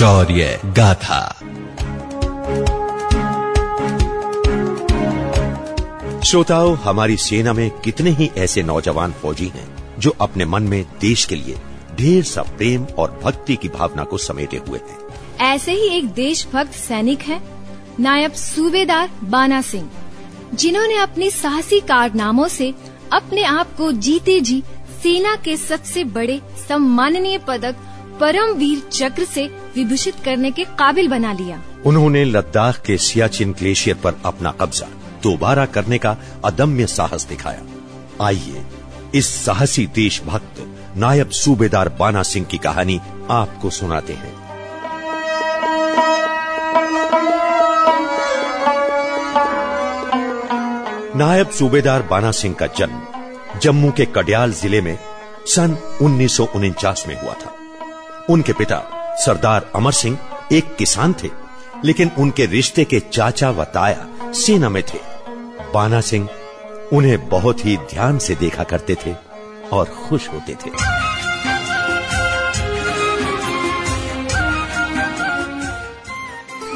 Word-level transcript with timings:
शौर्य 0.00 0.60
गाथा। 0.66 1.20
श्रोताओं 6.24 6.76
हमारी 6.76 7.16
सेना 7.16 7.52
में 7.52 7.70
कितने 7.70 8.10
ही 8.10 8.30
ऐसे 8.38 8.62
नौजवान 8.62 9.12
फौजी 9.12 9.48
हैं 9.48 9.66
जो 9.98 10.10
अपने 10.20 10.44
मन 10.44 10.62
में 10.62 10.84
देश 11.00 11.24
के 11.24 11.34
लिए 11.34 11.56
ढेर 11.96 12.24
सा 12.24 12.42
प्रेम 12.42 12.84
और 12.84 13.20
भक्ति 13.24 13.56
की 13.56 13.68
भावना 13.68 14.04
को 14.04 14.18
समेटे 14.18 14.56
हुए 14.56 14.78
हैं। 14.78 14.98
ऐसे 15.40 15.72
ही 15.72 15.88
एक 15.88 16.08
देशभक्त 16.12 16.72
सैनिक 16.72 17.22
है 17.22 17.40
नायब 18.00 18.32
सूबेदार 18.32 19.10
बाना 19.22 19.62
सिंह 19.62 19.90
जिन्होंने 20.54 20.96
अपने 20.96 21.30
साहसी 21.30 21.80
कारनामों 21.80 22.48
से 22.48 22.74
अपने 23.12 23.44
आप 23.44 23.76
को 23.76 23.92
जीते 23.92 24.40
जी 24.40 24.62
सेना 25.02 25.36
के 25.36 25.56
सबसे 25.56 26.04
बड़े 26.04 26.40
सम्माननीय 26.68 27.38
पदक 27.38 27.76
परमवीर 28.20 28.78
चक्र 28.92 29.24
से 29.24 29.59
विभूषित 29.76 30.14
करने 30.24 30.50
के 30.50 30.64
काबिल 30.78 31.08
बना 31.08 31.32
लिया। 31.32 31.60
उन्होंने 31.86 32.24
लद्दाख 32.24 32.80
के 32.80 32.98
सियाचिन 32.98 33.52
ग्लेशियर 33.52 33.96
पर 33.96 34.20
अपना 34.24 34.50
कब्जा 34.50 34.86
दोबारा 35.22 35.66
करने 35.66 35.98
का 35.98 36.16
अदम्य 36.44 36.86
साहस 36.86 37.24
दिखाया। 37.24 37.62
आइए, 38.22 38.64
इस 39.14 39.26
साहसी 39.44 39.86
देशभक्त 39.86 40.66
नायब 40.96 41.30
सूबेदार 41.30 41.88
बाना 41.88 42.22
सिंह 42.22 42.46
की 42.46 42.58
कहानी 42.58 43.00
आपको 43.30 43.70
सुनाते 43.70 44.12
हैं। 44.12 44.38
नायब 51.16 51.50
सूबेदार 51.50 52.02
बाना 52.02 52.30
सिंह 52.30 52.54
का 52.54 52.66
जन्म 52.78 53.58
जम्मू 53.60 53.90
के 53.90 54.04
कडियाल 54.06 54.52
ज़िले 54.52 54.80
में 54.80 54.98
सन 55.46 55.76
उन्नीस 56.02 56.36
सौ 56.36 56.44
उनचास 56.54 57.04
में 57.08 57.20
हुआ 57.22 57.32
था। 57.32 57.54
उनके 58.30 58.52
पिता 58.52 58.76
सरदार 59.20 59.70
अमर 59.74 59.92
सिंह 59.92 60.18
एक 60.52 60.74
किसान 60.76 61.14
थे 61.22 61.30
लेकिन 61.84 62.10
उनके 62.18 62.46
रिश्ते 62.46 62.84
के 62.84 63.00
चाचा 63.02 63.50
व 63.50 63.64
ताया 63.74 64.32
सेना 64.34 64.68
में 64.68 64.82
थे। 64.82 64.98
बाना 65.74 66.00
सिंह 66.00 66.28
उन्हें 66.92 67.28
बहुत 67.28 67.64
ही 67.66 67.76
ध्यान 67.90 68.18
से 68.18 68.34
देखा 68.34 68.64
करते 68.64 68.96
थे 69.04 69.14
और 69.72 69.84
खुश 70.00 70.28
होते 70.28 70.54
थे। 70.54 70.70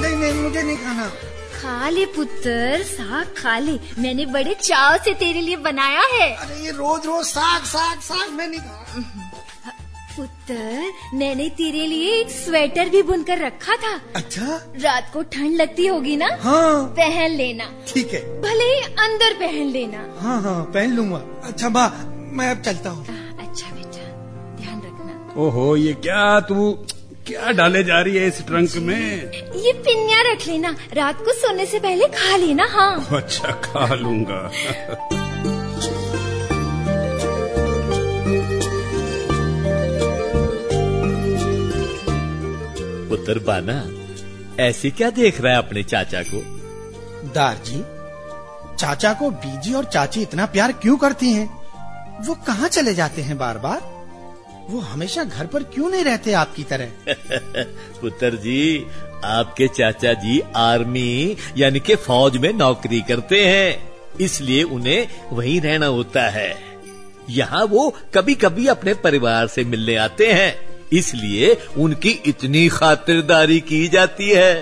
नहीं 0.01 0.17
नहीं 0.17 0.33
मुझे 0.35 0.63
नहीं 0.63 0.77
खाना। 0.77 1.09
खा 1.57 1.89
ले 1.89 2.05
पुत्र 2.07 2.83
साग 2.85 3.35
खा 3.37 3.59
ले। 3.59 3.79
मैंने 3.99 4.27
बड़े 4.29 4.55
चाव 4.55 4.97
से 5.05 5.15
तेरे 5.15 5.41
लिए 5.41 5.57
बनाया 5.67 6.03
है। 6.13 6.35
अरे 6.37 6.65
ये 6.65 6.71
रोज 6.73 7.07
रोज 7.07 7.27
साग 7.27 7.65
साग 7.65 8.01
साग 8.01 8.31
मैं 8.31 8.49
नहीं 8.49 8.61
खा 8.61 9.24
पुत्र 10.49 11.17
मैंने 11.17 11.49
तेरे 11.59 11.87
लिए 11.87 12.11
एक 12.21 12.31
स्वेटर 12.31 12.89
भी 12.89 13.03
बुनकर 13.03 13.39
रखा 13.39 13.77
था। 13.77 13.93
अच्छा? 14.17 14.47
रात 14.83 15.11
को 15.13 15.23
ठंड 15.33 15.57
लगती 15.57 15.87
होगी 15.87 16.17
ना? 16.17 16.29
हाँ। 16.41 16.85
पहन 16.99 17.37
लेना। 17.37 17.69
ठीक 17.89 18.13
है। 18.15 18.21
भले 18.43 18.65
ही 18.65 18.81
अंदर 19.07 19.35
पहन 19.41 19.71
लेना। 19.71 20.05
हाँ 20.21 20.41
हाँ 20.43 20.63
पहन 20.75 20.93
लूँगा। 20.97 21.23
अच्छा 21.49 21.69
माँ 21.69 21.89
मैं 22.37 22.51
अब 22.51 22.63
चलता 22.63 22.91
हूँ। 22.91 23.07
अच्छा 23.47 23.71
बेटा 23.71 24.05
ध्यान 24.61 24.83
रखना। 24.87 25.43
ओहो 25.43 25.75
ये 25.77 25.93
क्या 26.05 26.39
तू 26.49 26.71
क्या 27.27 27.51
डाले 27.59 27.83
जा 27.85 28.01
रही 28.03 28.17
है 28.17 28.27
इस 28.29 28.47
ट्रंक 28.47 28.77
में? 28.87 29.33
ये 29.65 29.73
पिन्या 29.73 30.23
रख 30.33 30.47
लेना। 30.49 30.75
रात 30.95 31.25
को 31.25 31.33
सोने 31.41 31.67
से 31.67 31.79
पहले 31.81 32.09
खा 32.17 32.37
लेना 32.37 32.67
हाँ। 32.71 33.07
अच्छा 33.23 33.61
खा 33.65 33.95
लूँगा। 33.95 34.51
पुत्र 43.25 43.39
बाना 43.39 44.65
ऐसे 44.65 44.91
क्या 44.91 45.11
देख 45.11 45.41
रहा 45.41 45.53
है 45.53 45.59
अपने 45.59 45.83
चाचा 45.83 46.23
को? 46.23 46.41
दार 47.35 47.57
जी 47.67 47.81
चाचा 48.77 49.13
को 49.13 49.31
बीजी 49.31 49.73
और 49.75 49.85
चाची 49.85 50.23
इतना 50.23 50.47
प्यार 50.47 50.73
क्यों 50.73 50.97
करती 50.97 51.31
हैं? 51.31 51.47
वो 52.27 52.35
कहाँ 52.35 52.69
चले 52.69 52.95
जाते 52.95 53.23
हैं 53.23 53.39
बार 53.39 53.59
बार 53.59 53.81
वो 54.71 54.81
हमेशा 54.81 55.25
घर 55.25 55.47
पर 55.47 55.63
क्यों 55.63 55.91
नहीं 55.91 56.05
रहते 56.05 56.33
आपकी 56.33 56.63
तरह? 56.63 56.91
पुत्र 58.01 58.35
जी 58.35 58.87
आपके 59.25 59.69
चाचा 59.69 60.13
जी 60.13 60.41
आर्मी 60.57 61.37
यानी 61.57 61.81
के 61.81 61.95
फौज 61.97 62.37
में 62.37 62.53
नौकरी 62.53 63.01
करते 63.01 63.47
हैं 63.47 63.93
इसलिए 64.21 64.63
उन्हें 64.63 65.07
वहीं 65.33 65.61
रहना 65.61 65.87
होता 65.87 66.29
है। 66.29 66.55
यहाँ 67.31 67.65
वो 67.65 67.95
कभी 68.15 68.35
कभी 68.35 68.67
अपने 68.67 68.95
परिवार 68.95 69.47
से 69.47 69.65
मिलने 69.65 69.97
आते 69.97 70.33
हैं। 70.33 70.74
इसलिए 70.93 71.57
उनकी 71.79 72.11
इतनी 72.27 72.69
खातिरदारी 72.69 73.61
की 73.63 73.87
जाती 73.89 74.31
है। 74.31 74.55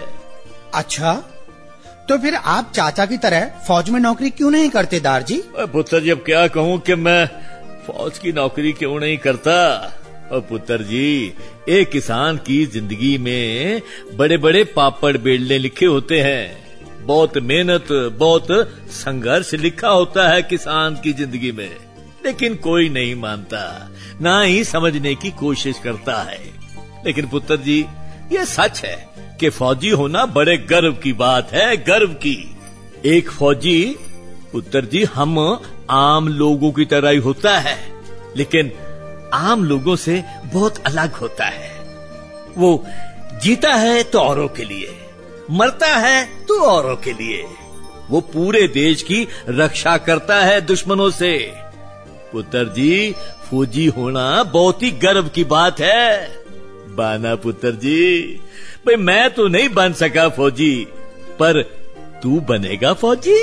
अच्छा 0.75 1.13
तो 2.09 2.19
फिर 2.19 2.35
आप 2.35 2.73
चाचा 2.75 3.07
की 3.07 3.17
तरह 3.19 3.45
फौज 3.67 3.91
में 3.91 3.99
नौकरी 4.01 4.31
क्यों 4.31 4.51
नहीं 4.51 4.71
करते 4.71 5.01
दार 5.01 5.23
जी 5.23 5.43
पुत्र 5.57 6.01
जी 6.01 6.11
अब 6.11 6.23
क्या 6.27 6.47
कहूँ 6.49 6.79
कि 6.81 6.95
मैं 6.97 7.27
फौज 7.87 8.19
की 8.19 8.33
नौकरी 8.33 8.73
क्यों 8.73 8.99
नहीं 9.01 9.19
करता? 9.19 9.59
और 10.33 10.41
पुत्र 10.41 10.83
जी 10.83 11.33
एक 11.69 11.91
किसान 11.91 12.37
की 12.37 12.65
ज़िंदगी 12.67 13.17
में 13.19 13.83
बड़े 14.17 14.37
बड़े 14.39 14.63
पापड़ 14.77 15.17
बेलने 15.19 15.59
लिखे 15.59 15.87
होते 15.87 16.21
हैं। 16.21 17.07
बहुत 17.07 17.37
मेहनत 17.41 17.87
बहुत 18.19 18.47
संघर्ष 18.93 19.53
लिखा 19.55 19.89
होता 19.89 20.29
है 20.29 20.43
किसान 20.43 20.95
की 20.95 21.13
ज़िंदगी 21.13 21.53
में। 21.53 21.71
लेकिन 22.25 22.55
कोई 22.55 22.89
नहीं 22.89 23.15
मानता, 23.15 23.91
ना 24.21 24.41
ही 24.43 24.65
समझने 24.65 25.15
की 25.15 25.31
कोशिश 25.31 25.79
करता 25.79 26.23
है। 26.23 26.41
लेकिन 27.07 27.29
पुत्र 27.29 27.57
जी 27.57 27.81
ये 28.33 28.45
सच 28.45 28.83
है 28.85 29.09
कि 29.41 29.49
फौजी 29.49 29.91
होना 29.91 30.25
बड़े 30.27 30.57
गर्व 30.57 30.93
की 30.95 31.13
बात 31.13 31.53
है, 31.53 31.77
गर्व 31.77 32.09
की। 32.09 32.57
एक 33.05 33.31
फौजी, 33.31 33.97
पुत्र 34.53 34.85
जी, 34.85 35.05
हम 35.05 35.39
आम 35.91 36.29
लोगों 36.29 36.71
की 36.73 36.85
तरह 36.85 37.11
ही 37.11 37.19
होता 37.19 37.59
है, 37.59 37.79
लेकिन 38.37 38.73
आम 39.35 39.65
लोगों 39.65 39.97
से 39.97 40.23
बहुत 40.45 40.79
अलग 40.79 41.13
होता 41.13 41.45
है। 41.45 41.71
वो 42.59 42.85
जीता 43.43 43.75
है 43.75 44.03
तो 44.03 44.19
औरों 44.19 44.49
के 44.49 44.65
लिए, 44.65 44.99
मरता 45.51 45.97
है 45.99 46.25
तो 46.45 46.61
औरों 46.61 46.97
के 46.97 47.13
लिए। 47.13 47.45
वो 48.11 48.21
पूरे 48.21 48.67
देश 48.69 49.03
की 49.03 49.27
रक्षा 49.49 49.97
करता 49.97 50.41
है 50.41 50.61
दुश्मनों 50.61 51.11
से। 51.11 51.35
पुत्र 52.33 52.65
जी 52.75 53.15
फौजी 53.45 53.87
होना 53.97 54.43
बहुत 54.53 54.83
ही 54.83 54.91
गर्व 55.01 55.29
की 55.29 55.45
बात 55.47 55.81
है। 55.81 56.29
बाना 56.97 57.35
पुत्र 57.37 57.71
जी 57.83 58.23
भाई 58.87 58.97
मैं 58.99 59.31
तो 59.31 59.49
नहीं 59.49 59.69
बन 59.75 59.93
सका 59.95 60.29
फौजी 60.31 60.75
पर 61.41 61.63
तू 62.23 62.41
बनेगा 62.49 62.93
फौजी? 62.95 63.37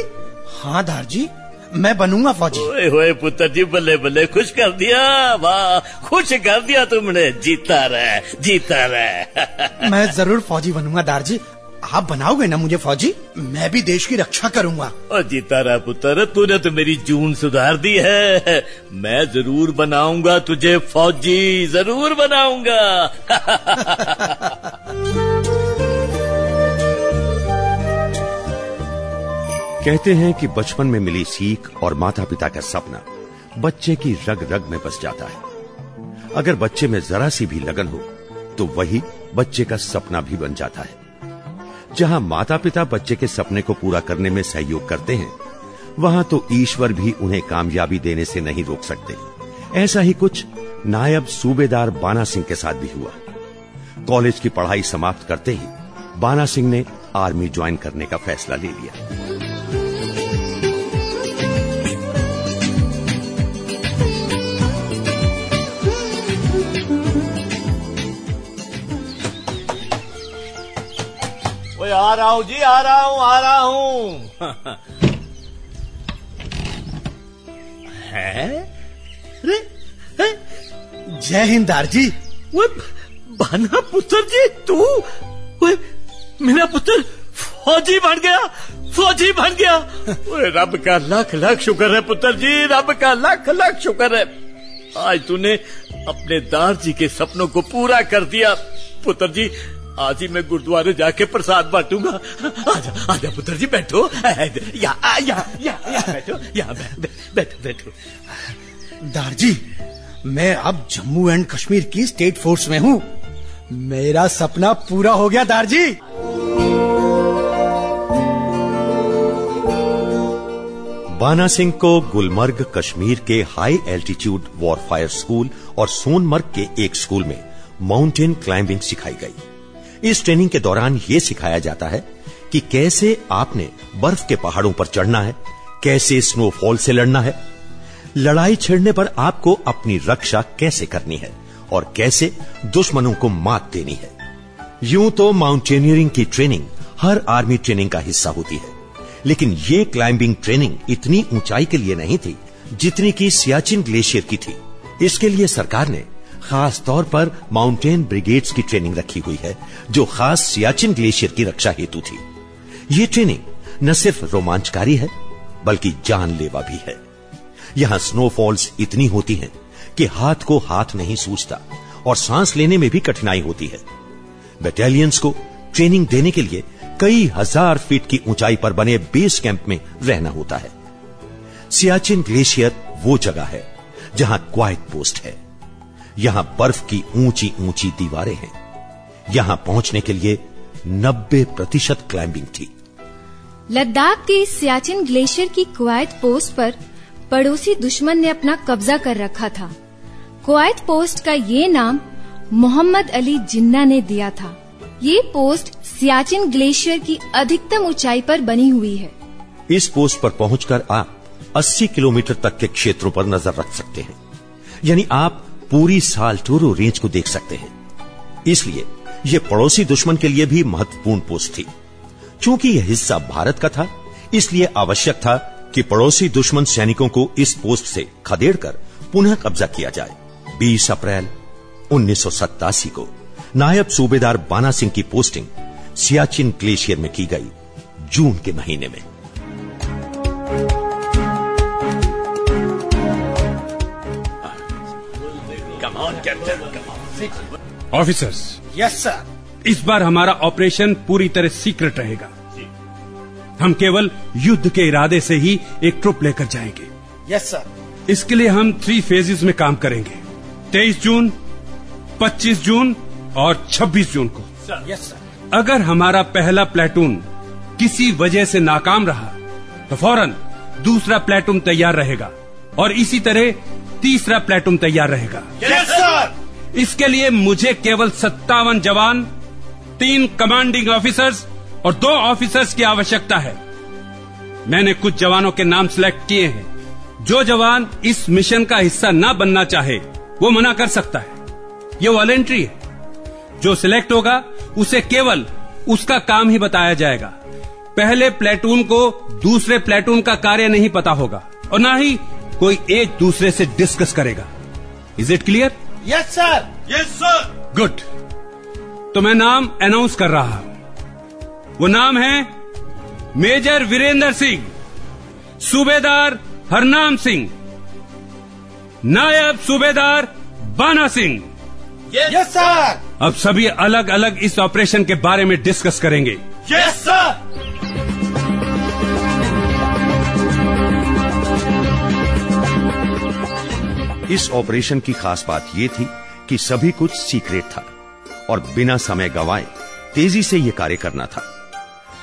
हाँ 0.54 0.84
दार 0.86 1.06
जी 1.06 1.28
मैं 1.74 1.98
बनूँगा 1.98 2.32
फौजी। 2.34 2.60
ओए 2.62 2.88
होए 2.90 3.12
पुत्र 3.14 3.48
जी 3.48 3.64
बल्ले 3.66 3.96
बल्ले 3.98 4.26
खुश 4.28 4.52
कर 4.52 4.72
दिया 4.78 5.02
वाह 5.36 5.80
खुश 6.08 6.34
कर 6.46 6.62
दिया 6.62 6.86
तुमने 6.86 7.32
जीता 7.44 7.86
रहे 7.86 8.20
जीता 8.42 8.86
रहे। 8.86 9.90
मैं 9.90 10.06
ज़रूर 10.12 10.40
फौजी 10.40 10.72
बनूँगा 10.72 11.02
दार 11.04 11.22
जी 11.22 11.40
आप 11.92 12.10
बनाओगे 12.10 12.48
ना 12.48 12.58
मुझे 12.58 12.78
फौजी? 12.78 13.14
मैं 13.38 13.70
भी 13.72 13.82
देश 13.82 14.06
की 14.06 14.16
रक्षा 14.16 14.50
करूँगा। 14.50 14.92
और 15.12 15.24
जीता 15.24 15.62
रहा 15.62 15.78
पुत्र 15.86 16.26
तूने 16.26 16.58
तो 16.60 16.72
मेरी 16.72 16.96
जून 17.08 17.34
सुधार 17.34 17.78
दी 17.78 17.96
है। 17.98 18.64
मैं 18.96 19.24
ज़रूर 19.34 19.72
बनाऊँगा 19.72 20.38
तुझे 20.42 20.78
फौजी 20.88 21.66
ज़रूर 21.68 22.14
बनाऊँगा। 22.14 23.08
कहते 29.84 30.14
हैं 30.14 30.34
कि 30.34 30.48
बचपन 30.50 30.88
में 30.88 31.00
मिली 31.00 31.24
सीख 31.26 31.70
और 31.84 31.94
माता 31.96 32.24
पिता 32.26 32.48
का 32.50 32.62
सपना 32.62 33.04
बच्चे 33.58 33.96
की 33.96 34.14
रग 34.30 34.48
रग 34.52 34.68
में 34.70 34.80
बस 34.80 35.00
जाता 35.04 35.26
है। 35.26 35.48
अगर 36.36 36.56
बच्चे 36.58 36.88
में 36.88 37.00
जरा 37.02 37.30
सी 37.30 37.46
भी 37.46 37.60
लगन 37.60 37.88
हो 37.88 37.98
तो 38.58 38.66
वही 38.78 39.02
बच्चे 39.36 39.64
का 39.66 39.78
सपना 39.84 40.22
भी 40.22 40.38
बन 40.38 40.54
जाता 40.54 40.82
है। 40.82 41.09
जहाँ 41.98 42.20
माता 42.20 42.58
पिता 42.58 42.84
बच्चे 42.84 43.16
के 43.16 43.28
सपने 43.28 43.62
को 43.62 43.74
पूरा 43.74 44.00
करने 44.00 44.30
में 44.30 44.42
सहयोग 44.44 44.88
करते 44.90 45.16
हैं, 45.16 45.32
वहाँ 46.00 46.24
तो 46.24 46.46
ईश्वर 46.52 46.94
भी 46.94 47.12
उन्हें 47.12 47.42
कामयाबी 47.42 48.00
देने 48.00 48.26
से 48.26 48.42
नहीं 48.42 48.64
रोक 48.64 48.84
सकते। 48.84 49.16
ऐसा 49.80 50.02
ही 50.02 50.14
कुछ 50.14 50.46
नायब 50.86 51.26
सूबेदार 51.26 51.90
बाना 51.90 52.24
सिंह 52.24 52.46
के 52.46 52.56
साथ 52.56 52.74
भी 52.74 52.90
हुआ। 52.98 53.12
कॉलेज 54.08 54.40
की 54.40 54.50
पढ़ाई 54.50 54.82
समाप्त 54.82 55.28
करते 55.28 55.52
ही 55.52 55.68
बाना 56.18 56.46
सिंह 56.46 56.70
ने 56.70 56.86
आर्मी 57.16 57.50
ज्वाइन 57.50 57.76
करने 57.76 58.06
का 58.06 58.18
फैसला 58.18 58.56
ले 58.56 58.68
लिया। 58.68 59.29
ओए 71.90 71.96
आ 71.96 72.14
रहा 72.14 72.30
हूँ 72.30 72.44
जी 72.46 72.62
आ 72.62 72.82
रहा 72.82 73.02
हूँ 73.02 73.20
आ 73.20 73.40
रहा 73.40 73.60
हूँ। 73.60 74.32
है? 78.10 78.44
है? 80.20 80.30
जय 81.20 81.44
हिंद 81.52 81.68
दार 81.68 81.86
जी 81.96 82.08
वो 82.54 82.68
बाना 83.42 83.80
पुत्र 83.92 84.22
जी 84.34 84.48
तू? 84.68 84.76
वो 85.62 85.68
मेरा 86.46 86.66
पुत्र 86.74 87.02
फौजी 87.42 87.98
बन 88.06 88.20
गया 88.26 88.40
फौजी 88.96 89.32
बन 89.40 89.56
गया। 89.60 89.76
ओए 90.34 90.50
रब 90.56 90.76
का 90.86 90.98
लाख 91.08 91.34
लाख 91.36 91.60
शुक्र 91.62 91.94
है 91.96 92.02
पुत्र 92.08 92.36
जी 92.38 92.54
रब 92.72 92.94
का 93.02 93.14
लाख 93.14 93.50
लाख 93.50 93.80
शुक्र 93.84 94.16
है। 94.18 94.24
आज 95.08 95.28
तूने 95.28 95.54
अपने 96.14 96.40
दार 96.54 96.76
जी 96.84 96.94
के 97.02 97.08
सपनों 97.18 97.48
को 97.48 97.62
पूरा 97.74 98.02
कर 98.14 98.24
दिया 98.34 98.54
पुत्र 99.06 99.28
जी। 99.38 99.46
आज 100.00 100.22
ही 100.22 100.28
मैं 100.28 100.44
गुरुद्वारे 100.48 100.94
जाके 100.94 101.26
प्रसाद 101.26 101.66
बांटूँगा। 101.66 102.12
आजा 102.72 102.92
आजा 103.14 103.30
पुत्र 103.36 103.54
जी 103.54 103.66
बैठो 103.68 104.10
या 104.18 104.32
या 104.76 104.96
या 105.22 105.46
या, 105.62 105.74
बैठो 106.08 106.38
या 106.58 106.66
बैठो 107.36 107.64
बैठो। 107.64 107.92
दार 109.14 109.34
जी 109.34 109.56
मैं 110.28 110.54
अब 110.56 110.88
जम्मू 110.92 111.30
एंड 111.30 111.46
कश्मीर 111.46 111.84
की 111.94 112.06
स्टेट 112.08 112.38
फोर्स 112.38 112.68
में 112.70 112.80
हूँ। 112.80 113.02
मेरा 113.90 114.28
सपना 114.28 114.72
पूरा 114.74 115.12
हो 115.12 115.30
गया 115.30 115.44
दार 115.44 115.66
जी 115.66 115.86
बाना 121.20 121.48
सिंह 121.48 121.72
को 121.72 122.00
गुलमर्ग 122.12 122.66
कश्मीर 122.76 123.20
के 123.28 123.42
हाई 123.50 123.78
एल्टीट्यूड 123.88 124.44
वॉरफायर 124.56 125.08
स्कूल 125.10 125.50
और 125.78 125.88
सोनमर्ग 125.90 126.52
के 126.56 126.68
एक 126.86 126.96
स्कूल 126.96 127.24
में 127.24 127.40
माउंटेन 127.82 128.34
क्लाइंबिंग 128.34 128.80
सिखाई 128.80 129.14
गई। 129.14 129.49
इस 130.04 130.24
ट्रेनिंग 130.24 130.50
के 130.50 130.60
दौरान 130.60 131.02
ये 131.10 131.20
सिखाया 131.20 131.60
जाता 131.60 131.88
है 131.88 132.00
कि 132.52 132.60
कैसे 132.60 133.18
आपने 133.32 133.70
बर्फ़ 133.96 134.28
के 134.28 134.36
पहाड़ों 134.36 134.72
पर 134.72 134.86
चढ़ना 134.86 135.22
है, 135.22 135.36
कैसे 135.84 136.22
स्नोफॉल 136.22 136.78
से 136.78 136.92
लड़ना 136.92 137.22
है। 137.22 137.40
लड़ाई 138.18 138.56
छिड़ने 138.56 138.92
पर 138.92 139.10
आपको 139.18 139.54
अपनी 139.68 140.00
रक्षा 140.08 140.42
कैसे 140.60 140.86
करनी 140.86 141.18
है 141.18 141.32
और 141.72 141.94
कैसे 141.96 142.32
दुश्मनों 142.66 143.14
को 143.14 143.30
मात 143.30 143.70
देनी 143.74 143.94
है। 143.94 144.12
यूँ 144.84 145.12
तो 145.12 145.32
माउंटेनियरिंग 145.32 146.10
की 146.10 146.26
ट्रेनिंग 146.26 146.64
हर 147.02 147.22
आर्मी 147.30 147.58
ट्रेनिंग 147.58 147.90
का 147.90 148.00
हिस्सा 148.00 148.30
होती 148.30 148.56
है। 148.56 148.78
लेकिन 149.26 149.52
ये 149.52 149.84
क्लाइंबिंग 149.86 150.36
ट्रेनिंग 150.44 150.76
इतनी 150.90 151.26
ऊंचाई 151.34 151.66
के 151.66 151.78
लिए 151.78 151.96
नहीं 151.96 152.18
थी 152.18 152.38
जितनी 152.74 153.12
की 153.12 153.32
सियाचिन 153.32 153.82
ग्लेशियर 153.82 154.24
की 154.24 154.38
थी। 154.38 154.56
इसके 155.06 155.30
लिए 155.30 155.48
सरकार 155.48 155.88
ने 155.88 156.04
खास 156.50 156.82
तौर 156.86 157.04
पर 157.04 157.32
माउंटेन 157.54 158.04
ब्रिगेड्स 158.04 158.52
की 158.52 158.62
ट्रेनिंग 158.62 158.98
रखी 158.98 159.20
हुई 159.20 159.38
है, 159.44 159.56
जो 159.92 160.06
खास 160.06 160.42
सियाचिन 160.44 160.94
ग्लेशियर 160.94 161.32
की 161.32 161.44
रक्षा 161.44 161.74
हेतु 161.80 162.02
थी। 162.02 162.18
ये 162.92 163.06
ट्रेनिंग 163.08 163.84
न 163.84 163.94
सिर्फ़ 163.94 164.24
रोमांचकारी 164.26 164.96
है, 164.96 165.08
बल्कि 165.66 165.94
जानलेवा 166.06 166.62
भी 166.62 166.78
है। 166.88 166.96
यहाँ 167.78 167.98
स्नोफॉल्स 168.00 168.72
इतनी 168.80 169.06
होती 169.08 169.36
हैं 169.36 169.52
कि 169.98 170.06
हाथ 170.06 170.44
को 170.46 170.58
हाथ 170.60 170.96
नहीं 170.96 171.16
सूझता 171.16 171.60
और 172.06 172.16
सांस 172.16 172.56
लेने 172.56 172.78
में 172.78 172.90
भी 172.90 173.00
कठिनाई 173.00 173.42
होती 173.42 173.68
है। 173.68 173.80
बटालियंस 174.64 175.20
को 175.20 175.36
ट्रेनिंग 175.76 176.08
देने 176.08 176.32
के 176.32 176.42
लिए 176.42 176.64
कई 177.02 177.26
हज़ार 177.36 177.78
फीट 177.78 178.08
की 178.08 178.20
ऊंचाई 178.28 178.56
पर 178.56 178.74
बने 178.74 178.98
बेस 179.14 179.40
कैंप 179.40 179.68
में 179.68 179.80
रहना 180.04 180.30
होता 180.30 180.58
है। 180.58 180.72
सियाचिन 181.72 182.22
ग्लेशियर 182.22 182.76
वो 183.04 183.18
जगह 183.18 183.44
है 183.44 183.64
जहाँ 184.18 184.40
क्वाइट 184.54 184.80
पोस्ट 184.92 185.24
है। 185.24 185.36
यहाँ 186.20 186.44
बर्फ़ 186.60 186.84
की 186.86 187.04
ऊँची 187.16 187.52
ऊँची 187.62 187.90
दीवारें 187.90 188.36
हैं। 188.36 188.52
यहाँ 189.34 189.56
पहुँचने 189.68 190.02
के 190.02 190.14
लिए 190.14 190.38
90 190.88 191.44
प्रतिशत 191.46 192.08
क्लाइंबिंग 192.12 192.46
थी। 192.46 192.70
लद्दाख 193.72 194.18
के 194.18 194.46
सियाचिन 194.46 195.06
ग्लेशियर 195.06 195.48
की 195.48 195.64
कुवैत 195.78 196.20
पोस्ट 196.22 196.54
पर 196.54 196.74
पड़ोसी 197.32 197.76
दुश्मन 197.76 198.18
ने 198.18 198.30
अपना 198.30 198.56
कब्जा 198.68 198.98
कर 198.98 199.18
रखा 199.18 199.50
था। 199.50 199.72
कुवैत 200.46 200.80
पोस्ट 200.80 201.24
का 201.26 201.34
ये 201.34 201.68
नाम 201.68 202.00
मोहम्मद 202.54 203.10
अली 203.10 203.38
जिन्ना 203.40 203.84
ने 203.86 204.02
दिया 204.02 204.30
था। 204.30 204.56
ये 205.04 205.22
पोस्ट 205.34 205.74
सियाचिन 205.84 206.50
ग्लेशियर 206.52 207.00
की 207.00 207.20
अधिकतम 207.36 207.86
ऊंचाई 207.86 208.22
पर 208.22 208.42
बनी 208.42 208.70
हुई 208.70 208.96
है। 208.98 209.12
इस 209.72 209.88
पोस्ट 209.88 210.20
पर 210.22 210.30
पहुंचकर 210.30 210.84
आप 210.92 211.16
80 211.56 211.88
किलोमीटर 211.88 212.34
तक 212.34 212.58
के 212.58 212.68
क्षेत्रों 212.68 213.12
पर 213.12 213.26
नज़र 213.26 213.54
रख 213.54 213.72
सकते 213.74 214.02
हैं। 214.02 214.16
यानी 214.86 215.06
आप 215.12 215.46
पूरी 215.72 216.00
साल 216.02 216.38
टूरो 216.38 216.72
रेंज 216.74 217.00
को 217.00 217.10
देख 217.10 217.28
सकते 217.28 217.56
हैं। 217.56 217.72
इसलिए 218.48 218.86
यह 219.26 219.40
पड़ोसी 219.40 219.86
दुश्मन 219.86 220.18
के 220.18 220.28
लिए 220.28 220.46
भी 220.46 220.64
महत्वपूर्ण 220.64 221.20
पोस्ट 221.20 221.58
थी। 221.58 221.66
चूँकि 222.42 222.70
यह 222.70 222.84
हिस्सा 222.84 223.18
भारत 223.20 223.60
का 223.60 223.70
था, 223.70 223.88
इसलिए 224.34 224.68
आवश्यक 224.78 225.16
था 225.16 225.36
कि 225.76 225.82
पड़ोसी 225.82 226.30
दुश्मन 226.30 226.66
सैनिकों 226.66 227.08
को 227.08 227.30
इस 227.38 227.54
पोस्ट 227.54 227.86
से 227.86 228.08
खदेड़कर 228.26 228.80
पुनः 229.14 229.36
कब्जा 229.36 229.66
किया 229.68 229.90
जाए। 229.90 230.16
20 230.60 230.90
अप्रैल 230.92 231.28
उन्नीस 231.92 232.24
सौ 232.24 232.30
सतासी 232.30 232.90
को 232.90 233.08
नायब 233.56 233.88
सूबेदार 233.88 234.38
बाना 234.50 234.72
सिंह 234.72 234.92
की 234.92 235.04
पोस्टिंग 235.04 235.48
सियाचिन 235.98 236.54
ग्लेशियर 236.60 236.98
में 236.98 237.12
की 237.12 237.26
गई, 237.26 237.48
जून 238.12 238.40
के 238.46 238.52
महीने 238.52 238.88
में। 238.88 239.02
ऑफिसर्स 247.94 248.40
यस 248.78 249.04
सर 249.04 249.68
इस 249.68 249.82
बार 249.84 250.04
हमारा 250.04 250.34
ऑपरेशन 250.44 250.94
पूरी 251.08 251.30
तरह 251.30 251.50
सीक्रेट 251.50 252.00
रहेगा। 252.00 252.30
हम 253.60 253.74
केवल 253.74 254.10
युद्ध 254.38 254.70
के 254.70 254.88
इरादे 254.88 255.20
से 255.20 255.36
ही 255.36 255.60
एक 255.84 256.00
ट्रुप 256.02 256.24
लेकर 256.24 256.46
जाएँगे। 256.46 256.88
यस 257.34 257.50
सर 257.52 257.66
इसके 258.10 258.36
लिए 258.36 258.48
हम 258.48 258.72
थ्री 258.74 259.00
फेजेस 259.02 259.44
में 259.44 259.54
काम 259.54 259.76
करेंगे। 259.76 260.18
23 260.72 261.02
जून 261.02 261.32
25 262.22 262.64
जून 262.64 262.96
और 263.38 263.66
26 263.72 264.14
जून 264.14 264.28
को। 264.28 264.44
यस 264.92 265.00
सर 265.00 265.58
अगर 265.58 265.82
हमारा 265.82 266.22
पहला 266.38 266.64
प्लेटून 266.64 267.16
किसी 267.80 268.12
वजह 268.12 268.46
से 268.46 268.60
नाकाम 268.60 269.06
रहा 269.08 269.32
तो 269.90 269.96
फ़ौरन 269.96 270.36
दूसरा 270.84 271.18
प्लेटून 271.18 271.60
तैयार 271.60 271.96
रहेगा 271.96 272.30
और 272.80 272.92
इसी 272.92 273.20
तरह 273.20 273.52
तीसरा 274.02 274.38
प्लेटून 274.40 274.78
तैयार 274.78 275.10
रहेगा। 275.10 275.40
सर 275.62 275.79
इसके 276.76 277.08
लिए 277.08 277.30
मुझे 277.30 277.74
केवल 277.74 278.10
सत्तावन 278.10 278.80
जवान, 278.80 279.24
तीन 280.00 280.28
कमांडिंग 280.28 280.90
ऑफिसर्स 280.90 281.48
और 281.86 281.94
दो 281.94 282.08
ऑफिसर्स 282.08 282.74
की 282.74 282.84
आवश्यकता 282.84 283.38
है। 283.38 283.56
मैंने 284.68 284.94
कुछ 284.94 285.16
जवानों 285.16 285.52
के 285.52 285.64
नाम 285.64 285.88
सिलेक्ट 285.88 286.28
किए 286.28 286.48
हैं। 286.48 286.66
जो 287.22 287.44
जवान 287.44 287.88
इस 288.06 288.30
मिशन 288.30 288.66
का 288.66 288.78
हिस्सा 288.78 289.12
न 289.12 289.34
बनना 289.34 289.64
चाहे, 289.64 289.98
वो 290.42 290.50
मना 290.50 290.74
कर 290.74 290.88
सकता 290.88 291.20
है। 291.20 291.28
ये 292.02 292.10
वॉलेंट्री 292.10 292.64
है। 292.64 292.80
जो 293.62 293.76
सिलेक्ट 293.76 294.12
होगा, 294.12 294.44
उसे 294.78 295.02
केवल 295.02 295.46
उसका 295.88 296.20
काम 296.20 296.50
ही 296.50 296.60
बताया 296.60 296.94
जाएगा। 296.94 297.28
पहले 297.98 298.30
प्लेटून 298.30 298.84
को 298.84 299.10
दूसरे 299.44 299.80
प्लेटून 299.80 300.22
का 300.22 300.36
कार्य 300.36 300.68
नहीं 300.68 300.90
पता 300.90 301.12
होगा, 301.12 301.48
और 301.72 301.80
ना 301.80 301.96
ही 301.96 302.20
कोई 302.60 302.78
एक 302.92 303.10
दूसरे 303.20 303.52
से 303.52 303.66
डिस्कस 303.66 304.14
करेगा। 304.14 304.48
Is 305.20 305.34
it 305.34 305.44
clear 305.44 305.72
yes 306.08 306.36
sir 306.36 306.68
yes 306.90 307.08
sir 307.16 307.74
good 307.78 308.02
तो 309.14 309.22
मैं 309.22 309.34
नाम 309.36 309.70
अनाउंस 309.82 310.16
कर 310.16 310.30
रहा 310.30 310.56
हूँ। 310.56 311.78
वो 311.80 311.88
नाम 311.88 312.18
है 312.18 312.48
मेजर 313.38 313.84
वीरेंद्र 313.84 314.32
सिंह 314.34 314.66
सूबेदार 315.62 316.40
हरनाम 316.72 317.16
सिंह 317.18 317.50
नायब 319.08 319.60
सूबेदार 319.60 320.28
बाना 320.78 321.08
सिंह। 321.08 321.44
यस 322.16 322.48
सर 322.48 323.00
अब 323.22 323.34
सभी 323.36 323.66
अलग 323.68 324.10
अलग 324.10 324.38
इस 324.44 324.60
ऑपरेशन 324.60 325.04
के 325.04 325.16
बारे 325.24 325.46
में 325.46 325.62
डिस्कस 325.64 326.00
करेंगे। 326.00 326.38
यस 326.72 327.04
सर 327.06 327.69
इस 334.30 334.50
ऑपरेशन 334.52 335.00
की 335.00 335.14
खास 335.14 335.46
बात 335.48 335.72
यह 335.76 335.88
थी 335.88 336.08
कि 336.50 336.58
सभी 336.58 336.92
कुछ 336.92 337.12
सीक्रेट 337.12 337.64
था 337.64 337.86
और 338.50 338.60
बिना 338.76 338.98
समय 338.98 339.30
गंवाए 339.30 339.66
तेज़ी 340.16 340.44
से 340.44 340.58
यह 340.58 340.72
कार्य 340.72 340.96
करना 340.96 341.26
था। 341.26 341.42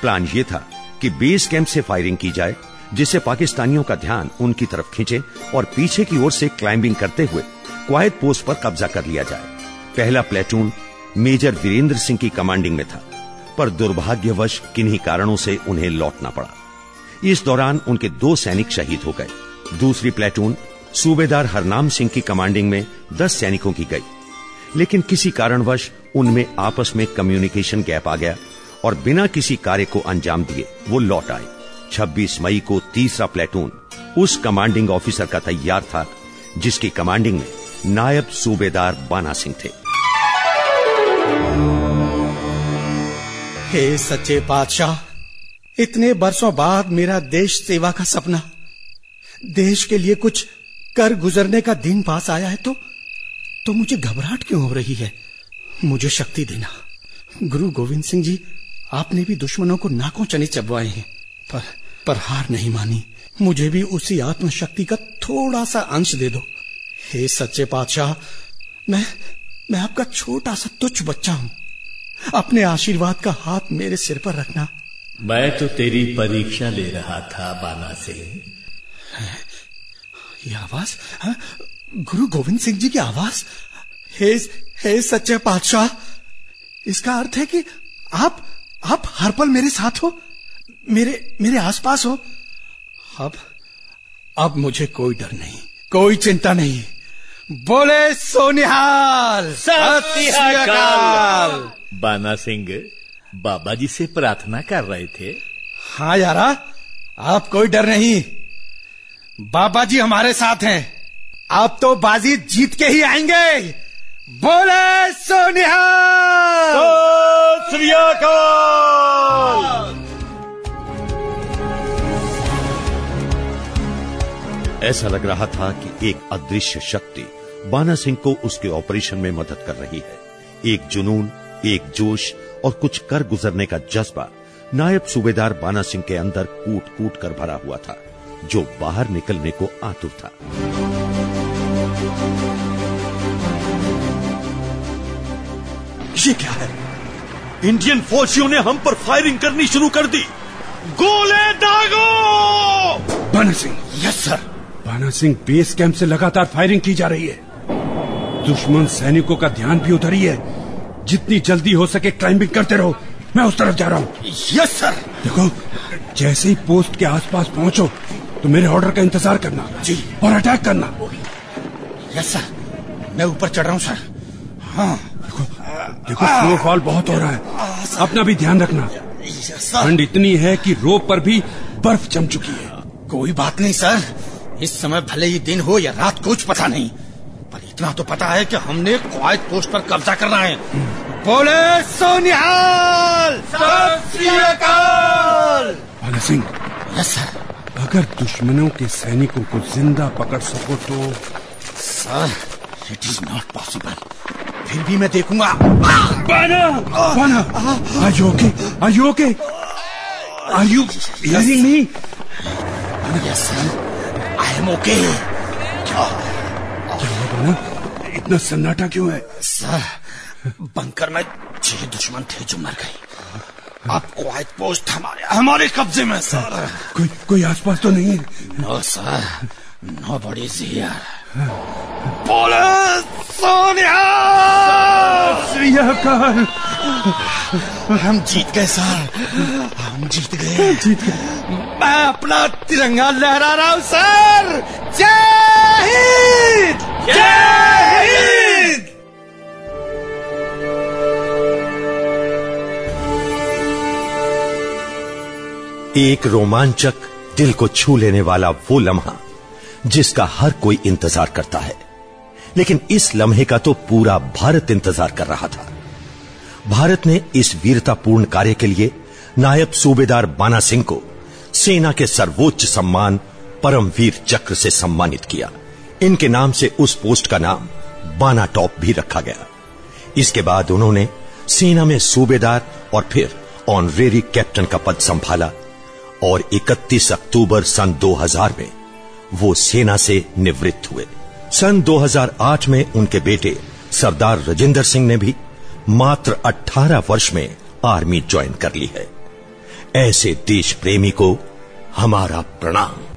प्लान 0.01 0.27
यह 0.35 0.43
था 0.43 0.65
कि 1.01 1.09
बेस 1.09 1.47
कैंप 1.47 1.67
से 1.67 1.81
फायरिंग 1.81 2.17
की 2.17 2.31
जाए, 2.31 2.55
जिससे 2.93 3.19
पाकिस्तानियों 3.19 3.83
का 3.83 3.95
ध्यान 3.95 4.29
उनकी 4.41 4.65
तरफ़ 4.65 4.91
खींचे 4.93 5.21
और 5.55 5.65
पीछे 5.65 6.05
की 6.05 6.17
ओर 6.17 6.31
से 6.31 6.47
क्लाइंबिंग 6.47 6.95
करते 6.95 7.25
हुए 7.25 7.43
क्वाइट 7.87 8.19
पोस्ट 8.19 8.45
पर 8.45 8.53
कब्जा 8.53 8.87
कर 8.87 9.05
लिया 9.05 9.23
जाए। 9.23 9.41
पहला 9.97 10.21
प्लेटून 10.21 10.71
मेजर 11.17 11.55
वीरेंद्र 11.55 11.97
सिंह 11.97 12.19
की 12.19 12.29
कमांडिंग 12.29 12.75
में 12.75 12.85
था, 12.85 13.01
पर 13.57 13.69
दुर्भाग्यवश 13.69 14.61
किन्हीं 14.75 14.99
कारणों 14.99 15.35
से 15.35 15.57
उन्हें 15.67 15.89
लौटना 15.89 16.29
पड़ा। 16.29 16.49
इस 17.23 17.43
दौरान 17.45 17.81
उनके 17.87 18.09
दो 18.09 18.35
सैनिक 18.35 18.71
शहीद 18.71 18.99
हो 18.99 19.11
गए। 19.11 19.27
दूसरी 19.79 20.11
प्लेटून 20.11 20.55
सूबेदार 20.93 21.45
हरनाम 21.45 21.89
सिंह 21.89 22.09
की 22.13 22.21
कमांडिंग 22.21 22.69
में 22.69 22.87
दस 23.13 23.33
सैनिकों 23.33 23.73
की 23.73 23.83
गई। 23.83 24.03
लेकिन 24.75 25.01
किसी 25.01 25.31
कारणवश 25.31 25.91
उनमें 26.15 26.55
आपस 26.59 26.93
में 26.95 27.07
कम्युनिकेशन 27.07 27.83
गैप 27.83 28.07
आ 28.07 28.15
गया 28.15 28.37
और 28.85 28.95
बिना 28.95 29.27
किसी 29.27 29.55
कार्य 29.55 29.85
को 29.85 29.99
अंजाम 29.99 30.43
दिए 30.43 30.67
वो 30.89 30.99
लौट 30.99 31.31
आए। 31.31 31.45
26 31.91 32.41
मई 32.41 32.59
को 32.59 32.81
तीसरा 32.93 33.25
प्लेटून 33.25 33.71
उस 34.17 34.37
कमांडिंग 34.37 34.89
ऑफिसर 34.89 35.25
का 35.25 35.39
तैयार 35.39 35.81
था, 35.81 36.07
जिसकी 36.57 36.89
कमांडिंग 36.89 37.39
में 37.39 37.47
नायब 37.85 38.27
सूबेदार 38.27 39.07
बाना 39.11 39.33
सिंह 39.33 39.55
थे। 39.65 39.69
हे 43.69 43.97
सच्चे 43.97 44.39
बादशाह, 44.39 44.97
इतने 45.79 46.13
बरसों 46.13 46.55
बाद 46.55 46.87
मेरा 46.87 47.19
देश 47.19 47.67
सेवा 47.67 47.91
का 47.91 48.03
सपना। 48.03 48.41
देश 49.45 49.85
के 49.85 49.97
लिए 49.97 50.15
कुछ 50.15 50.47
कर 50.97 51.13
गुजरने 51.15 51.61
का 51.61 51.73
दिन 51.73 52.01
पास 52.01 52.29
आया 52.29 52.49
है 52.49 52.55
तो 52.57 52.75
तो 53.65 53.73
मुझे 53.73 53.97
घबराहट 53.97 54.43
क्यों 54.43 54.61
हो 54.61 54.73
रही 54.73 54.93
है? 54.93 55.11
मुझे 55.85 56.09
शक्ति 56.09 56.45
देना। 56.45 56.67
गुरु 57.43 57.69
गोविंद 57.71 58.03
सिंह 58.03 58.23
जी 58.23 58.39
आपने 58.93 59.23
भी 59.23 59.35
दुश्मनों 59.35 59.77
को 59.77 59.89
नाकों 59.89 60.25
चने 60.25 60.45
चबवाए 60.47 60.87
हैं 60.87 61.05
पर 61.53 61.63
पर 62.07 62.17
हार 62.17 62.49
नहीं 62.51 62.69
मानी। 62.69 63.03
मुझे 63.41 63.69
भी 63.69 63.81
उसी 63.81 64.19
आत्मशक्ति 64.19 64.85
का 64.85 64.95
थोड़ा 65.23 65.63
सा 65.65 65.79
अंश 65.79 66.15
दे 66.15 66.29
दो। 66.29 66.41
हे 67.13 67.27
सच्चे 67.27 67.65
पातशाह 67.65 68.13
मैं 68.89 69.05
मैं 69.71 69.79
आपका 69.79 70.03
छोटा 70.03 70.55
सा 70.55 70.69
तुच्छ 70.81 71.03
बच्चा 71.03 71.33
हूँ। 71.33 71.49
अपने 72.33 72.63
आशीर्वाद 72.63 73.21
का 73.21 73.31
हाथ 73.39 73.71
मेरे 73.71 73.97
सिर 73.97 74.17
पर 74.17 74.35
रखना। 74.35 74.67
मैं 75.21 75.57
तो 75.57 75.67
तेरी 75.67 76.03
परीक्षा 76.15 76.69
ले 76.69 76.89
रहा 76.89 77.19
था 77.29 77.51
बाना 77.53 77.93
सिंह। 77.93 78.41
ये 80.45 80.53
आवाज़ 80.55 80.95
हाँ? 81.21 81.35
गुरु 81.95 82.27
गोविंद 82.27 82.59
सिंह 82.59 82.77
जी 82.79 82.89
की 82.89 82.99
आवाज़। 82.99 83.43
हे 84.19 84.33
हे 84.83 85.01
सच्चे 85.01 85.37
पातशाह 85.37 85.87
इसका 86.87 87.13
अर्थ 87.13 87.37
है 87.37 87.45
कि 87.45 87.63
आप 88.13 88.45
आप 88.85 89.03
हर 89.15 89.31
पल 89.31 89.47
मेरे 89.47 89.69
साथ 89.69 90.03
हो 90.03 90.21
मेरे 90.89 91.37
मेरे 91.41 91.57
आसपास 91.57 92.05
हो। 92.05 92.17
अब 93.19 93.33
अब 94.37 94.55
मुझे 94.55 94.85
कोई 94.85 95.15
डर 95.15 95.31
नहीं 95.33 95.57
कोई 95.91 96.15
चिंता 96.15 96.53
नहीं। 96.53 96.83
बोले 97.65 98.13
सोनिहाल 98.13 99.53
सत्याकाल 99.55 101.51
बाना 101.99 102.35
सिंह 102.35 102.67
बाबा 103.35 103.73
जी 103.75 103.87
से 103.87 104.05
प्रार्थना 104.07 104.61
कर 104.61 104.83
रहे 104.83 105.07
थे। 105.07 105.35
हाँ 105.89 106.17
यारा 106.17 106.47
आप 107.19 107.47
कोई 107.47 107.67
डर 107.67 107.85
नहीं। 107.85 108.23
बाबा 109.41 109.85
जी 109.85 109.99
हमारे 109.99 110.33
साथ 110.33 110.55
हैं। 110.63 110.93
आप 111.51 111.77
तो 111.81 111.95
बाजी 111.95 112.37
जीत 112.37 112.75
के 112.75 112.85
ही 112.85 113.01
आएँगे। 113.01 113.61
बोले 114.29 115.13
सोनिहाल 115.13 116.77
ऐसा 124.83 125.07
लग 125.07 125.25
रहा 125.25 125.45
था 125.45 125.71
कि 125.71 126.09
एक 126.09 126.19
अदृश्य 126.31 126.79
शक्ति 126.79 127.27
बाना 127.65 127.95
सिंह 127.95 128.17
को 128.23 128.33
उसके 128.33 128.67
ऑपरेशन 128.67 129.17
में 129.17 129.31
मदद 129.31 129.63
कर 129.67 129.75
रही 129.75 129.99
है। 129.99 130.19
एक 130.65 130.87
जुनून, 130.87 131.31
एक 131.65 131.83
जोश 131.95 132.33
और 132.65 132.71
कुछ 132.71 132.97
कर 132.97 133.23
गुजरने 133.23 133.65
का 133.65 133.77
जज्बा 133.77 134.27
नायब 134.73 135.01
सूबेदार 135.01 135.53
बाना 135.53 135.81
सिंह 135.81 136.03
के 136.07 136.15
अंदर 136.15 136.43
कूट 136.43 136.97
कूट 136.97 137.17
कर 137.17 137.29
भरा 137.29 137.59
हुआ 137.65 137.77
था। 137.77 138.03
जो 138.51 138.61
बाहर 138.81 139.09
निकलने 139.09 139.51
को 139.51 139.69
आतुर 139.83 140.11
था। 140.19 140.31
ये 146.27 146.33
क्या 146.33 146.51
है? 146.51 146.69
इंडियन 147.65 148.01
फौजियों 148.01 148.47
ने 148.47 148.57
हम 148.57 148.77
पर 148.77 148.93
फायरिंग 148.93 149.39
करनी 149.39 149.67
शुरू 149.67 149.89
कर 149.89 150.07
दी। 150.07 150.23
गोले 151.01 151.53
दागो! 151.53 152.05
बाना 153.33 153.51
सिंह। 153.51 153.77
यस 154.03 154.15
सर 154.25 154.39
बाना 154.85 155.09
सिंह 155.09 155.35
बेस 155.47 155.73
कैंप 155.73 155.93
से 155.93 156.05
लगातार 156.05 156.45
फायरिंग 156.45 156.81
की 156.81 156.93
जा 156.93 157.07
रही 157.07 157.27
है। 157.27 157.39
दुश्मन 158.47 158.85
सैनिकों 158.85 159.35
का 159.35 159.49
ध्यान 159.49 159.79
भी 159.79 159.91
उधर 159.91 160.13
ही 160.13 160.23
है। 160.23 160.37
जितनी 161.05 161.39
जल्दी 161.39 161.71
हो 161.71 161.87
सके 161.87 162.11
क्लाइंबिंग 162.11 162.49
करते 162.49 162.75
रहो। 162.75 162.95
मैं 163.35 163.43
उस 163.43 163.57
तरफ़ 163.57 163.75
जा 163.75 163.87
रहा 163.87 163.99
हूँ। 163.99 164.13
यस 164.53 164.79
सर 164.79 164.91
देखो 165.23 165.49
जैसे 166.17 166.49
ही 166.49 166.55
पोस्ट 166.55 166.95
के 166.95 167.05
आसपास 167.05 167.47
पहुंचो 167.47 167.89
तो 168.43 168.49
मेरे 168.49 168.67
ऑर्डर 168.67 168.91
का 168.91 169.01
इंतज़ार 169.01 169.37
करना 169.37 169.67
जी। 169.83 169.95
और 170.23 170.31
अटैक 170.33 170.61
करना। 170.61 170.87
यस 172.15 172.31
सर 172.33 172.43
मैं 173.17 173.25
ऊपर 173.25 173.49
चढ़ 173.49 173.63
रहा 173.63 173.73
हूँ 173.73 173.79
सर 173.81 173.97
हाँ। 174.75 174.95
देखो 176.09 176.25
स्नोफॉल 176.25 176.79
बहुत 176.81 177.09
हो 177.09 177.17
रहा 177.19 177.31
है। 177.31 177.39
अपना 177.99 178.23
भी 178.23 178.35
ध्यान 178.35 178.61
रखना। 178.61 178.87
ठंड 179.73 180.01
इतनी 180.01 180.35
है 180.37 180.55
कि 180.57 180.73
रोप 180.73 181.07
पर 181.09 181.19
भी 181.19 181.39
बर्फ़ 181.83 182.07
जम 182.09 182.27
चुकी 182.27 182.51
है। 182.51 182.69
कोई 183.09 183.31
बात 183.33 183.61
नहीं 183.61 183.73
सर 183.73 184.03
इस 184.63 184.79
समय 184.81 185.01
भले 185.01 185.25
ही 185.25 185.39
दिन 185.39 185.59
हो 185.61 185.79
या 185.79 185.91
रात 185.91 186.23
कुछ 186.23 186.43
पता 186.43 186.67
नहीं। 186.67 186.89
पर 187.51 187.61
इतना 187.69 187.91
तो 187.93 188.03
पता 188.03 188.25
है 188.25 188.45
कि 188.45 188.55
हमने 188.57 188.97
क्वाइट 188.99 189.39
पोस्ट 189.49 189.69
पर 189.71 189.79
कब्जा 189.89 190.15
करना 190.15 190.37
है। 190.37 190.55
बोले 191.25 191.81
सोनिहाल! 191.89 193.41
बाला 196.03 196.19
सिंह। 196.19 196.43
यस 196.99 197.07
सर 197.07 197.46
अगर 197.77 198.03
दुश्मनों 198.19 198.67
के 198.77 198.87
सैनिकों 198.89 199.41
को 199.51 199.59
ज़िंदा 199.73 200.07
पकड़ 200.19 200.39
सको 200.41 200.75
तो 200.87 200.97
sir 201.81 202.29
it 202.91 203.05
is 203.05 203.19
not 203.23 203.43
possible 203.53 203.95
फिर 204.67 204.83
भी 204.83 204.97
मैं 204.97 205.09
देखूँगा। 205.11 205.51
Bana 206.29 206.61
Bana. 207.17 207.39
Are 208.05 208.13
you 208.19 208.29
okay 208.29 208.49
are 208.85 208.91
you 208.91 209.09
okay 209.09 209.29
are 210.57 210.65
you 210.65 210.83
hearing 210.83 211.63
me 211.63 211.77
yes 213.29 213.39
sir 213.47 213.65
I 214.39 214.51
am 214.55 214.69
okay 214.69 214.95
Bana? 217.31 217.51
इतना 218.17 218.37
सन्नाटा 218.49 218.87
क्यों 218.87 219.11
है? 219.11 219.19
सर 219.41 219.81
बंकर 220.61 221.09
में 221.09 221.23
छह 221.63 221.85
दुश्मन 221.85 222.23
थे 222.31 222.45
जो 222.45 222.57
मर 222.57 222.73
गए। 222.81 223.06
अब 223.95 224.01
क्वाइट 224.17 224.47
पोस्ट 224.59 224.89
हमारे 224.89 225.23
हमारे 225.35 225.67
कब्जे 225.77 226.03
में 226.11 226.19
सर 226.21 226.67
कोई 226.97 227.07
कोई 227.29 227.43
आसपास 227.51 227.79
तो 227.83 227.89
नहीं 227.89 228.17
है? 228.17 228.25
नो 228.59 228.79
सर 228.91 229.47
नो 229.85 230.17
बड़ी 230.25 230.47
बोले 232.27 232.61
सोनिया 233.39 233.97
श्रीयाकाल 235.53 236.45
हम 238.05 238.19
जीत 238.31 238.53
गए 238.55 238.65
सर 238.67 239.09
हम 239.81 240.07
जीत 240.15 240.35
गए. 240.35 240.73
जीत 240.83 241.03
गए। 241.03 241.57
मैं 241.81 241.95
अपना 242.05 242.45
तिरंगा 242.69 243.09
लहरा 243.19 243.53
रहा 243.53 243.71
हूँ 243.71 243.81
सर 243.91 244.49
जय 244.97 245.85
हिंद! 245.89 246.79
जय 247.07 247.86
एक 255.97 256.25
रोमांचक, 256.27 256.93
दिल 257.37 257.53
को 257.53 257.67
छू 257.67 257.95
लेने 257.97 258.21
वाला 258.21 258.49
वो 258.49 258.77
लम्हा, 258.79 259.13
जिसका 259.85 260.25
हर 260.25 260.51
कोई 260.53 260.77
इंतज़ार 260.85 261.29
करता 261.29 261.59
है। 261.59 261.75
लेकिन 262.57 262.79
इस 262.91 263.13
लम्हे 263.15 263.45
का 263.45 263.57
तो 263.57 263.73
पूरा 263.89 264.17
भारत 264.19 264.71
इंतज़ार 264.71 265.11
कर 265.11 265.27
रहा 265.27 265.47
था। 265.47 265.67
भारत 266.69 267.05
ने 267.05 267.21
इस 267.35 267.55
वीरतापूर्ण 267.63 268.25
कार्य 268.25 268.53
के 268.53 268.67
लिए 268.67 268.91
नायब 269.37 269.71
सूबेदार 269.71 270.25
बाना 270.39 270.59
सिंह 270.59 270.83
को 270.83 271.01
सेना 271.53 271.91
के 271.91 272.07
सर्वोच्च 272.07 272.65
सम्मान, 272.65 273.19
परमवीर 273.63 274.21
चक्र 274.27 274.55
से 274.55 274.69
सम्मानित 274.69 275.25
किया। 275.25 275.51
इनके 276.01 276.27
नाम 276.27 276.51
से 276.51 276.71
उस 276.79 276.95
पोस्ट 276.95 277.27
का 277.27 277.37
नाम 277.37 277.67
बाना 278.19 278.45
टॉप 278.45 278.79
भी 278.79 278.91
रखा 278.91 279.21
गया। 279.21 279.47
इसके 280.17 280.41
बाद 280.41 280.71
उन्होंने 280.71 281.07
सेना 281.49 281.85
में 281.85 281.97
सूबेदार 281.99 282.67
और 282.93 283.07
फिर 283.11 283.35
ऑनरेरी 283.69 284.21
कैप्टन 284.33 284.65
का 284.65 284.77
पद 284.77 284.97
संभाला। 284.99 285.51
और 286.23 286.49
31 286.53 287.11
अक्टूबर 287.11 287.63
सन 287.63 287.93
2000 287.93 288.55
में 288.59 288.71
वो 289.33 289.53
सेना 289.53 289.97
से 289.97 290.25
निवृत्त 290.37 290.91
हुए। 290.91 291.05
सन 291.51 291.81
2008 291.81 292.69
में 292.69 292.93
उनके 292.93 293.19
बेटे 293.19 293.57
सरदार 293.91 294.39
राजेंद्र 294.39 294.83
सिंह 294.83 295.07
ने 295.07 295.17
भी 295.17 295.35
मात्र 295.89 296.37
18 296.45 297.03
वर्ष 297.09 297.33
में 297.33 297.57
आर्मी 297.85 298.23
ज्वाइन 298.29 298.53
कर 298.53 298.75
ली 298.75 298.91
है। 298.95 299.07
ऐसे 299.95 300.37
देश 300.47 300.73
प्रेमी 300.73 301.11
को 301.11 301.37
हमारा 301.95 302.41
प्रणाम। 302.41 303.16